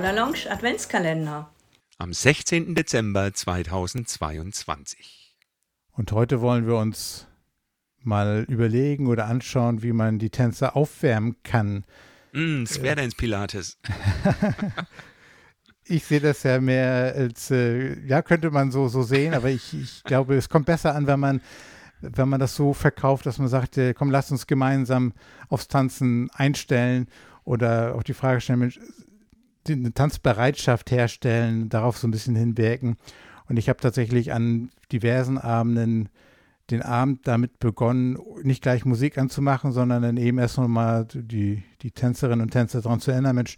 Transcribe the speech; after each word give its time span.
Paula 0.00 0.12
Lounge 0.12 0.50
Adventskalender. 0.50 1.50
Am 1.98 2.14
16. 2.14 2.74
Dezember 2.74 3.34
2022. 3.34 5.36
Und 5.92 6.12
heute 6.12 6.40
wollen 6.40 6.66
wir 6.66 6.76
uns 6.76 7.26
mal 8.02 8.46
überlegen 8.48 9.08
oder 9.08 9.26
anschauen, 9.26 9.82
wie 9.82 9.92
man 9.92 10.18
die 10.18 10.30
Tänzer 10.30 10.74
aufwärmen 10.74 11.36
kann. 11.42 11.84
Mm, 12.32 12.64
Square 12.64 12.96
Dance 12.96 13.14
Pilates. 13.14 13.76
ich 15.84 16.06
sehe 16.06 16.20
das 16.20 16.44
ja 16.44 16.62
mehr 16.62 17.12
als, 17.14 17.50
äh, 17.50 18.00
ja, 18.06 18.22
könnte 18.22 18.50
man 18.50 18.70
so, 18.70 18.88
so 18.88 19.02
sehen, 19.02 19.34
aber 19.34 19.50
ich, 19.50 19.74
ich 19.74 20.02
glaube, 20.04 20.34
es 20.34 20.48
kommt 20.48 20.64
besser 20.64 20.94
an, 20.94 21.06
wenn 21.06 21.20
man, 21.20 21.42
wenn 22.00 22.30
man 22.30 22.40
das 22.40 22.56
so 22.56 22.72
verkauft, 22.72 23.26
dass 23.26 23.38
man 23.38 23.48
sagt, 23.48 23.76
äh, 23.76 23.92
komm, 23.92 24.10
lass 24.10 24.30
uns 24.30 24.46
gemeinsam 24.46 25.12
aufs 25.50 25.68
Tanzen 25.68 26.30
einstellen 26.30 27.06
oder 27.44 27.96
auch 27.96 28.02
die 28.02 28.14
Frage 28.14 28.40
stellen, 28.40 28.60
Mensch, 28.60 28.80
eine 29.72 29.94
Tanzbereitschaft 29.94 30.90
herstellen, 30.90 31.68
darauf 31.68 31.98
so 31.98 32.06
ein 32.06 32.10
bisschen 32.10 32.36
hinwirken. 32.36 32.96
Und 33.48 33.58
ich 33.58 33.68
habe 33.68 33.80
tatsächlich 33.80 34.32
an 34.32 34.70
diversen 34.92 35.38
Abenden 35.38 36.08
den 36.70 36.82
Abend 36.82 37.26
damit 37.26 37.58
begonnen, 37.58 38.16
nicht 38.42 38.62
gleich 38.62 38.84
Musik 38.84 39.18
anzumachen, 39.18 39.72
sondern 39.72 40.02
dann 40.02 40.16
eben 40.16 40.38
erst 40.38 40.58
nochmal 40.58 41.06
die, 41.12 41.64
die 41.82 41.90
Tänzerinnen 41.90 42.42
und 42.42 42.50
Tänzer 42.50 42.80
daran 42.80 43.00
zu 43.00 43.10
erinnern, 43.10 43.34
Mensch, 43.34 43.56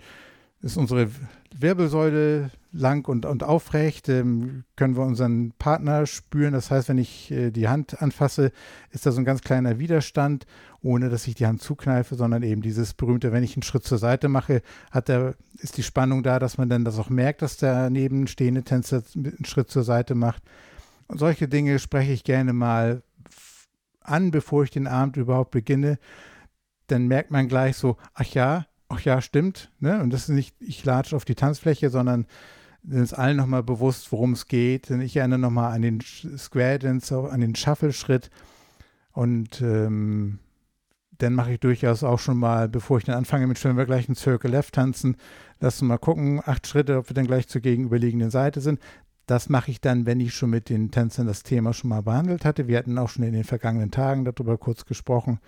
ist 0.62 0.76
unsere 0.76 1.10
Wirbelsäule 1.54 2.50
lang 2.72 3.06
und, 3.06 3.26
und 3.26 3.42
aufrecht, 3.42 4.08
ähm, 4.08 4.64
können 4.76 4.96
wir 4.96 5.04
unseren 5.04 5.52
Partner 5.58 6.06
spüren. 6.06 6.52
Das 6.52 6.70
heißt, 6.70 6.88
wenn 6.88 6.98
ich 6.98 7.30
äh, 7.30 7.50
die 7.50 7.68
Hand 7.68 8.00
anfasse, 8.00 8.52
ist 8.90 9.04
da 9.04 9.12
so 9.12 9.20
ein 9.20 9.24
ganz 9.24 9.42
kleiner 9.42 9.78
Widerstand, 9.78 10.46
ohne 10.80 11.10
dass 11.10 11.26
ich 11.26 11.34
die 11.34 11.46
Hand 11.46 11.60
zukneife, 11.60 12.14
sondern 12.14 12.42
eben 12.42 12.62
dieses 12.62 12.94
berühmte, 12.94 13.32
wenn 13.32 13.42
ich 13.42 13.56
einen 13.56 13.64
Schritt 13.64 13.84
zur 13.84 13.98
Seite 13.98 14.28
mache, 14.28 14.62
hat 14.90 15.08
der, 15.08 15.34
ist 15.58 15.76
die 15.76 15.82
Spannung 15.82 16.22
da, 16.22 16.38
dass 16.38 16.58
man 16.58 16.68
dann 16.68 16.84
das 16.84 16.98
auch 16.98 17.10
merkt, 17.10 17.42
dass 17.42 17.56
der 17.56 17.90
nebenstehende 17.90 18.62
Tänzer 18.62 19.02
einen 19.14 19.44
Schritt 19.44 19.68
zur 19.68 19.82
Seite 19.82 20.14
macht. 20.14 20.42
Und 21.08 21.18
solche 21.18 21.48
Dinge 21.48 21.78
spreche 21.80 22.12
ich 22.12 22.24
gerne 22.24 22.52
mal 22.52 23.02
an, 24.00 24.30
bevor 24.30 24.62
ich 24.62 24.70
den 24.70 24.86
Abend 24.86 25.16
überhaupt 25.16 25.50
beginne. 25.50 25.98
Dann 26.86 27.06
merkt 27.06 27.30
man 27.30 27.48
gleich 27.48 27.76
so, 27.76 27.96
ach 28.14 28.24
ja, 28.26 28.66
ach 28.92 29.00
ja, 29.00 29.20
stimmt. 29.20 29.70
Ne? 29.80 30.00
Und 30.00 30.12
das 30.12 30.22
ist 30.22 30.34
nicht, 30.34 30.54
ich 30.60 30.84
latsche 30.84 31.16
auf 31.16 31.24
die 31.24 31.34
Tanzfläche, 31.34 31.90
sondern 31.90 32.26
dann 32.82 33.02
ist 33.02 33.12
allen 33.12 33.36
nochmal 33.36 33.62
bewusst, 33.62 34.12
worum 34.12 34.32
es 34.32 34.46
geht. 34.46 34.90
Denn 34.90 35.00
ich 35.00 35.16
erinnere 35.16 35.38
nochmal 35.38 35.72
an 35.72 35.82
den 35.82 36.00
Square 36.00 36.78
Dance, 36.78 37.16
an 37.30 37.40
den 37.40 37.54
Shuffle-Schritt. 37.54 38.30
Und 39.12 39.60
ähm, 39.60 40.38
dann 41.18 41.34
mache 41.34 41.52
ich 41.52 41.60
durchaus 41.60 42.02
auch 42.02 42.18
schon 42.18 42.38
mal, 42.38 42.68
bevor 42.68 42.98
ich 42.98 43.04
dann 43.04 43.16
anfange 43.16 43.46
mit 43.46 43.62
wenn 43.64 43.76
wir 43.76 43.86
gleich 43.86 44.08
einen 44.08 44.16
Circle 44.16 44.50
Left 44.50 44.74
tanzen, 44.74 45.16
lass 45.60 45.80
uns 45.80 45.88
mal 45.88 45.98
gucken, 45.98 46.40
acht 46.44 46.66
Schritte, 46.66 46.98
ob 46.98 47.08
wir 47.08 47.14
dann 47.14 47.26
gleich 47.26 47.46
zur 47.46 47.60
gegenüberliegenden 47.60 48.30
Seite 48.30 48.60
sind. 48.60 48.80
Das 49.26 49.48
mache 49.48 49.70
ich 49.70 49.80
dann, 49.80 50.04
wenn 50.04 50.18
ich 50.18 50.34
schon 50.34 50.50
mit 50.50 50.68
den 50.68 50.90
Tänzern 50.90 51.28
das 51.28 51.44
Thema 51.44 51.72
schon 51.72 51.90
mal 51.90 52.02
behandelt 52.02 52.44
hatte. 52.44 52.66
Wir 52.66 52.78
hatten 52.78 52.98
auch 52.98 53.08
schon 53.08 53.24
in 53.24 53.32
den 53.32 53.44
vergangenen 53.44 53.92
Tagen 53.92 54.24
darüber 54.24 54.58
kurz 54.58 54.84
gesprochen. 54.84 55.38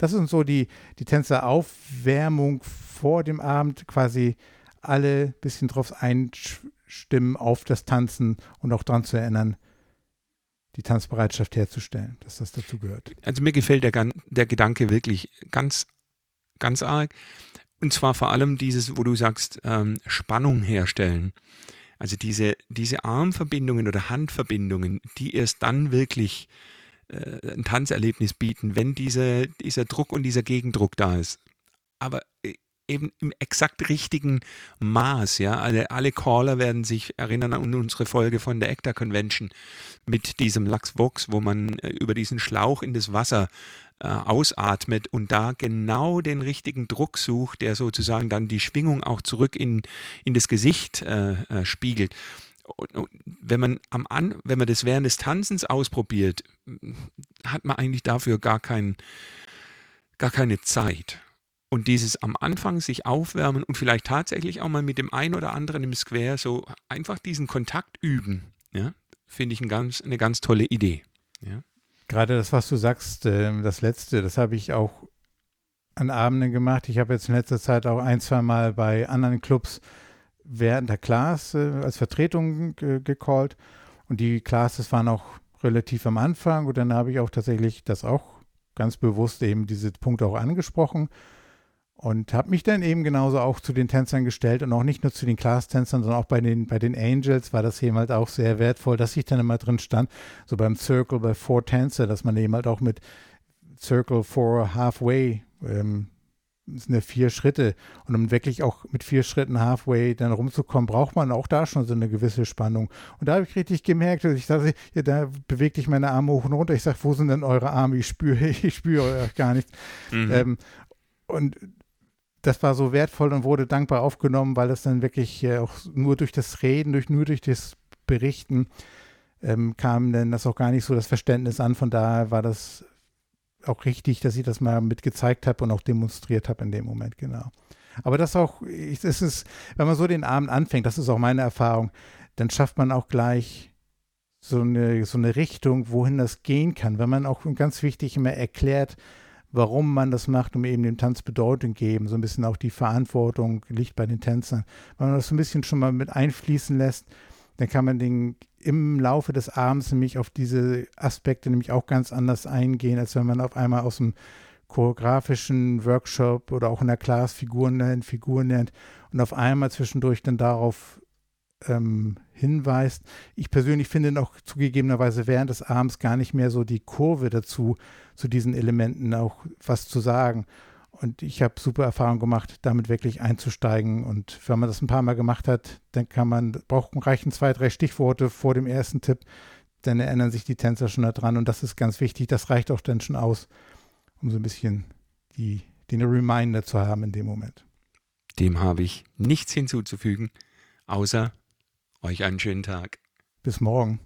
Das 0.00 0.12
sind 0.12 0.30
so 0.30 0.44
die, 0.44 0.66
die 0.98 1.04
Tänzeraufwärmung 1.04 2.62
vor 2.62 3.22
dem 3.22 3.38
Abend, 3.38 3.86
quasi 3.86 4.36
alle 4.80 5.24
ein 5.24 5.34
bisschen 5.42 5.68
drauf 5.68 6.02
einstimmen 6.02 7.36
auf 7.36 7.64
das 7.64 7.84
Tanzen 7.84 8.38
und 8.60 8.72
auch 8.72 8.82
daran 8.82 9.04
zu 9.04 9.18
erinnern, 9.18 9.56
die 10.76 10.82
Tanzbereitschaft 10.82 11.54
herzustellen, 11.54 12.16
dass 12.20 12.38
das 12.38 12.52
dazu 12.52 12.78
gehört. 12.78 13.12
Also 13.20 13.42
mir 13.42 13.52
gefällt 13.52 13.84
der, 13.84 14.08
der 14.30 14.46
Gedanke 14.46 14.88
wirklich 14.88 15.28
ganz, 15.50 15.86
ganz 16.58 16.82
arg. 16.82 17.14
Und 17.82 17.92
zwar 17.92 18.14
vor 18.14 18.32
allem 18.32 18.56
dieses, 18.56 18.96
wo 18.96 19.04
du 19.04 19.14
sagst, 19.14 19.60
ähm, 19.64 19.98
Spannung 20.06 20.62
herstellen. 20.62 21.34
Also 21.98 22.16
diese, 22.16 22.56
diese 22.70 23.04
Armverbindungen 23.04 23.86
oder 23.86 24.08
Handverbindungen, 24.08 25.02
die 25.18 25.34
erst 25.34 25.62
dann 25.62 25.92
wirklich 25.92 26.48
äh, 27.10 27.52
ein 27.52 27.64
Tanzerlebnis 27.64 28.34
bieten, 28.34 28.76
wenn 28.76 28.94
diese, 28.94 29.48
dieser 29.60 29.84
Druck 29.84 30.12
und 30.12 30.22
dieser 30.22 30.42
Gegendruck 30.42 30.96
da 30.96 31.16
ist. 31.16 31.38
Aber 31.98 32.22
äh, 32.42 32.54
eben 32.90 33.12
im 33.20 33.32
exakt 33.38 33.88
richtigen 33.88 34.40
Maß, 34.80 35.38
ja. 35.38 35.60
Alle, 35.60 35.90
alle 35.90 36.12
Caller 36.12 36.58
werden 36.58 36.84
sich 36.84 37.14
erinnern 37.16 37.52
an 37.52 37.74
unsere 37.74 38.04
Folge 38.04 38.40
von 38.40 38.60
der 38.60 38.70
ECTA 38.70 38.92
Convention 38.92 39.50
mit 40.06 40.40
diesem 40.40 40.66
Lux 40.66 40.98
Vox, 40.98 41.26
wo 41.30 41.40
man 41.40 41.78
äh, 41.78 41.90
über 41.90 42.14
diesen 42.14 42.38
Schlauch 42.38 42.82
in 42.82 42.92
das 42.92 43.12
Wasser 43.12 43.48
äh, 44.00 44.08
ausatmet 44.08 45.08
und 45.08 45.30
da 45.30 45.52
genau 45.56 46.20
den 46.20 46.42
richtigen 46.42 46.88
Druck 46.88 47.16
sucht, 47.18 47.60
der 47.60 47.76
sozusagen 47.76 48.28
dann 48.28 48.48
die 48.48 48.60
Schwingung 48.60 49.04
auch 49.04 49.22
zurück 49.22 49.56
in, 49.56 49.82
in 50.24 50.34
das 50.34 50.48
Gesicht 50.48 51.02
äh, 51.02 51.32
äh, 51.44 51.64
spiegelt 51.64 52.14
wenn 53.24 53.60
man 53.60 53.80
am 53.90 54.06
An, 54.08 54.36
wenn 54.44 54.58
man 54.58 54.66
das 54.66 54.84
während 54.84 55.06
des 55.06 55.16
Tanzens 55.16 55.64
ausprobiert, 55.64 56.42
hat 57.46 57.64
man 57.64 57.76
eigentlich 57.76 58.02
dafür 58.02 58.38
gar 58.38 58.60
kein, 58.60 58.96
gar 60.18 60.30
keine 60.30 60.60
Zeit. 60.60 61.20
Und 61.68 61.86
dieses 61.86 62.20
am 62.22 62.36
Anfang 62.38 62.80
sich 62.80 63.06
aufwärmen 63.06 63.62
und 63.62 63.76
vielleicht 63.76 64.06
tatsächlich 64.06 64.60
auch 64.60 64.68
mal 64.68 64.82
mit 64.82 64.98
dem 64.98 65.12
einen 65.12 65.34
oder 65.34 65.54
anderen 65.54 65.84
im 65.84 65.94
Square 65.94 66.36
so 66.36 66.64
einfach 66.88 67.18
diesen 67.18 67.46
Kontakt 67.46 67.96
üben, 68.00 68.52
ja, 68.72 68.92
finde 69.26 69.52
ich 69.52 69.60
ein 69.60 69.68
ganz, 69.68 70.00
eine 70.00 70.18
ganz 70.18 70.40
tolle 70.40 70.64
Idee. 70.64 71.02
Ja. 71.40 71.62
Gerade 72.08 72.36
das, 72.36 72.52
was 72.52 72.68
du 72.68 72.76
sagst, 72.76 73.24
ähm, 73.26 73.62
das 73.62 73.82
letzte, 73.82 74.20
das 74.20 74.36
habe 74.36 74.56
ich 74.56 74.72
auch 74.72 74.90
an 75.94 76.10
Abenden 76.10 76.50
gemacht. 76.50 76.88
Ich 76.88 76.98
habe 76.98 77.12
jetzt 77.12 77.28
in 77.28 77.36
letzter 77.36 77.60
Zeit 77.60 77.86
auch 77.86 77.98
ein, 77.98 78.20
zwei 78.20 78.42
Mal 78.42 78.72
bei 78.72 79.08
anderen 79.08 79.40
Clubs 79.40 79.80
während 80.50 80.90
der 80.90 80.98
Class 80.98 81.54
äh, 81.54 81.70
als 81.82 81.96
Vertretung 81.96 82.74
gecallt. 82.76 83.56
Und 84.08 84.20
die 84.20 84.40
Classes 84.40 84.90
waren 84.92 85.08
auch 85.08 85.24
relativ 85.62 86.06
am 86.06 86.18
Anfang. 86.18 86.66
Und 86.66 86.76
dann 86.76 86.92
habe 86.92 87.12
ich 87.12 87.20
auch 87.20 87.30
tatsächlich 87.30 87.84
das 87.84 88.04
auch 88.04 88.40
ganz 88.74 88.96
bewusst 88.96 89.42
eben 89.42 89.66
diese 89.66 89.92
Punkte 89.92 90.26
auch 90.26 90.34
angesprochen. 90.34 91.08
Und 91.94 92.32
habe 92.32 92.48
mich 92.48 92.62
dann 92.62 92.82
eben 92.82 93.04
genauso 93.04 93.38
auch 93.40 93.60
zu 93.60 93.74
den 93.74 93.86
Tänzern 93.86 94.24
gestellt 94.24 94.62
und 94.62 94.72
auch 94.72 94.84
nicht 94.84 95.02
nur 95.02 95.12
zu 95.12 95.26
den 95.26 95.36
Class-Tänzern, 95.36 96.02
sondern 96.02 96.18
auch 96.18 96.24
bei 96.24 96.40
den, 96.40 96.66
bei 96.66 96.78
den 96.78 96.96
Angels 96.96 97.52
war 97.52 97.62
das 97.62 97.82
eben 97.82 97.98
halt 97.98 98.10
auch 98.10 98.28
sehr 98.28 98.58
wertvoll, 98.58 98.96
dass 98.96 99.18
ich 99.18 99.26
dann 99.26 99.38
immer 99.38 99.58
drin 99.58 99.78
stand, 99.78 100.10
so 100.46 100.56
beim 100.56 100.76
Circle, 100.76 101.20
bei 101.20 101.34
Four 101.34 101.66
Tänzer, 101.66 102.06
dass 102.06 102.24
man 102.24 102.38
eben 102.38 102.54
halt 102.54 102.66
auch 102.66 102.80
mit 102.80 103.00
Circle 103.78 104.24
Four 104.24 104.74
Halfway 104.74 105.42
ähm, 105.62 106.08
sind 106.76 106.94
ja 106.94 107.00
vier 107.00 107.30
Schritte. 107.30 107.74
Und 108.06 108.14
um 108.14 108.30
wirklich 108.30 108.62
auch 108.62 108.84
mit 108.90 109.04
vier 109.04 109.22
Schritten 109.22 109.60
halfway 109.60 110.14
dann 110.14 110.32
rumzukommen, 110.32 110.86
braucht 110.86 111.16
man 111.16 111.32
auch 111.32 111.46
da 111.46 111.66
schon 111.66 111.84
so 111.84 111.94
eine 111.94 112.08
gewisse 112.08 112.44
Spannung. 112.44 112.90
Und 113.18 113.28
da 113.28 113.34
habe 113.34 113.46
ich 113.48 113.56
richtig 113.56 113.82
gemerkt, 113.82 114.24
ich 114.24 114.46
dachte, 114.46 114.74
ja, 114.94 115.02
da 115.02 115.30
bewegte 115.48 115.80
ich 115.80 115.88
meine 115.88 116.10
Arme 116.10 116.32
hoch 116.32 116.44
und 116.44 116.52
runter. 116.52 116.74
Ich 116.74 116.82
sage, 116.82 116.98
wo 117.02 117.14
sind 117.14 117.28
denn 117.28 117.44
eure 117.44 117.70
Arme? 117.70 117.96
Ich 117.96 118.06
spüre, 118.06 118.48
ich 118.62 118.74
spüre 118.74 119.30
gar 119.36 119.54
nichts. 119.54 119.72
Mhm. 120.10 120.32
Ähm, 120.32 120.58
und 121.26 121.56
das 122.42 122.62
war 122.62 122.74
so 122.74 122.92
wertvoll 122.92 123.32
und 123.32 123.44
wurde 123.44 123.66
dankbar 123.66 124.02
aufgenommen, 124.02 124.56
weil 124.56 124.68
das 124.68 124.82
dann 124.82 125.02
wirklich 125.02 125.44
äh, 125.44 125.58
auch 125.58 125.72
nur 125.92 126.16
durch 126.16 126.32
das 126.32 126.62
Reden, 126.62 126.92
durch, 126.92 127.10
nur 127.10 127.24
durch 127.24 127.40
das 127.40 127.76
Berichten 128.06 128.68
ähm, 129.42 129.76
kam 129.76 130.12
denn 130.12 130.30
das 130.30 130.46
auch 130.46 130.54
gar 130.54 130.70
nicht 130.70 130.84
so 130.84 130.94
das 130.94 131.06
Verständnis 131.06 131.60
an. 131.60 131.74
Von 131.74 131.90
daher 131.90 132.30
war 132.30 132.42
das 132.42 132.84
auch 133.66 133.84
richtig, 133.84 134.20
dass 134.20 134.36
ich 134.36 134.42
das 134.42 134.60
mal 134.60 134.80
mit 134.80 135.02
gezeigt 135.02 135.46
habe 135.46 135.64
und 135.64 135.70
auch 135.70 135.82
demonstriert 135.82 136.48
habe 136.48 136.64
in 136.64 136.72
dem 136.72 136.84
Moment, 136.84 137.18
genau. 137.18 137.50
Aber 138.02 138.18
das 138.18 138.36
auch, 138.36 138.62
es 138.62 139.04
ist, 139.04 139.46
wenn 139.76 139.86
man 139.86 139.96
so 139.96 140.06
den 140.06 140.24
Abend 140.24 140.48
anfängt, 140.48 140.86
das 140.86 140.98
ist 140.98 141.08
auch 141.08 141.18
meine 141.18 141.42
Erfahrung, 141.42 141.90
dann 142.36 142.50
schafft 142.50 142.78
man 142.78 142.92
auch 142.92 143.08
gleich 143.08 143.72
so 144.40 144.60
eine, 144.60 145.04
so 145.04 145.18
eine 145.18 145.36
Richtung, 145.36 145.90
wohin 145.90 146.18
das 146.18 146.42
gehen 146.42 146.74
kann. 146.74 146.98
Wenn 146.98 147.10
man 147.10 147.26
auch 147.26 147.42
ganz 147.54 147.82
wichtig 147.82 148.16
immer 148.16 148.32
erklärt, 148.32 148.96
warum 149.52 149.92
man 149.92 150.10
das 150.10 150.28
macht, 150.28 150.56
um 150.56 150.64
eben 150.64 150.82
dem 150.82 150.96
Tanz 150.96 151.22
Bedeutung 151.22 151.74
geben, 151.74 152.08
so 152.08 152.14
ein 152.14 152.20
bisschen 152.20 152.44
auch 152.44 152.56
die 152.56 152.70
Verantwortung 152.70 153.66
liegt 153.68 153.96
bei 153.96 154.06
den 154.06 154.20
Tänzern. 154.20 154.64
Wenn 154.96 155.08
man 155.08 155.16
das 155.16 155.28
so 155.28 155.34
ein 155.34 155.38
bisschen 155.38 155.62
schon 155.62 155.80
mal 155.80 155.92
mit 155.92 156.10
einfließen 156.10 156.78
lässt, 156.78 157.06
dann 157.60 157.68
kann 157.68 157.84
man 157.84 157.98
den 157.98 158.36
im 158.58 158.98
Laufe 158.98 159.34
des 159.34 159.50
Abends 159.50 159.92
nämlich 159.92 160.16
auf 160.16 160.30
diese 160.30 160.86
Aspekte 160.96 161.50
nämlich 161.50 161.70
auch 161.70 161.84
ganz 161.84 162.10
anders 162.10 162.46
eingehen, 162.46 162.98
als 162.98 163.14
wenn 163.16 163.26
man 163.26 163.42
auf 163.42 163.54
einmal 163.54 163.82
aus 163.82 163.98
dem 163.98 164.14
choreografischen 164.66 165.84
Workshop 165.84 166.52
oder 166.52 166.70
auch 166.70 166.80
in 166.80 166.86
der 166.86 166.96
Class 166.96 167.34
Figuren 167.34 167.76
lernt, 167.76 168.06
Figuren 168.06 168.48
lernt 168.48 168.72
und 169.12 169.20
auf 169.20 169.34
einmal 169.34 169.70
zwischendurch 169.70 170.22
dann 170.22 170.38
darauf 170.38 171.02
ähm, 171.66 172.16
hinweist. 172.32 173.02
Ich 173.36 173.50
persönlich 173.50 173.88
finde 173.88 174.18
auch 174.18 174.32
zugegebenerweise 174.42 175.26
während 175.26 175.50
des 175.50 175.60
Abends 175.60 175.98
gar 175.98 176.16
nicht 176.16 176.32
mehr 176.32 176.50
so 176.50 176.64
die 176.64 176.80
Kurve 176.80 177.28
dazu, 177.28 177.76
zu 178.14 178.26
diesen 178.26 178.54
Elementen 178.54 179.12
auch 179.12 179.36
was 179.66 179.86
zu 179.86 180.00
sagen. 180.00 180.46
Und 181.00 181.22
ich 181.22 181.40
habe 181.40 181.54
super 181.58 181.84
Erfahrungen 181.84 182.20
gemacht, 182.20 182.56
damit 182.62 182.90
wirklich 182.90 183.22
einzusteigen. 183.22 184.04
Und 184.04 184.38
wenn 184.46 184.58
man 184.58 184.68
das 184.68 184.82
ein 184.82 184.86
paar 184.86 185.00
Mal 185.00 185.14
gemacht 185.14 185.48
hat, 185.48 185.80
dann 185.92 186.08
kann 186.08 186.28
man, 186.28 186.52
braucht 186.68 186.90
reichen 186.94 187.32
zwei, 187.32 187.54
drei 187.54 187.70
Stichworte 187.70 188.28
vor 188.28 188.52
dem 188.52 188.66
ersten 188.66 189.00
Tipp, 189.00 189.20
dann 189.80 189.98
erinnern 189.98 190.30
sich 190.30 190.44
die 190.44 190.56
Tänzer 190.56 190.88
schon 190.88 191.04
daran. 191.04 191.38
Und 191.38 191.48
das 191.48 191.62
ist 191.62 191.76
ganz 191.76 192.00
wichtig. 192.00 192.26
Das 192.26 192.50
reicht 192.50 192.70
auch 192.70 192.82
dann 192.82 193.00
schon 193.00 193.16
aus, 193.16 193.48
um 194.20 194.30
so 194.30 194.36
ein 194.36 194.42
bisschen 194.42 194.84
die, 195.36 195.62
den 195.90 196.02
Reminder 196.02 196.62
zu 196.62 196.78
haben 196.78 197.02
in 197.02 197.12
dem 197.12 197.24
Moment. 197.24 197.64
Dem 198.38 198.60
habe 198.60 198.82
ich 198.82 199.04
nichts 199.16 199.52
hinzuzufügen, 199.52 200.30
außer 200.86 201.32
euch 202.02 202.24
einen 202.24 202.38
schönen 202.38 202.62
Tag. 202.62 202.98
Bis 203.42 203.60
morgen. 203.60 204.00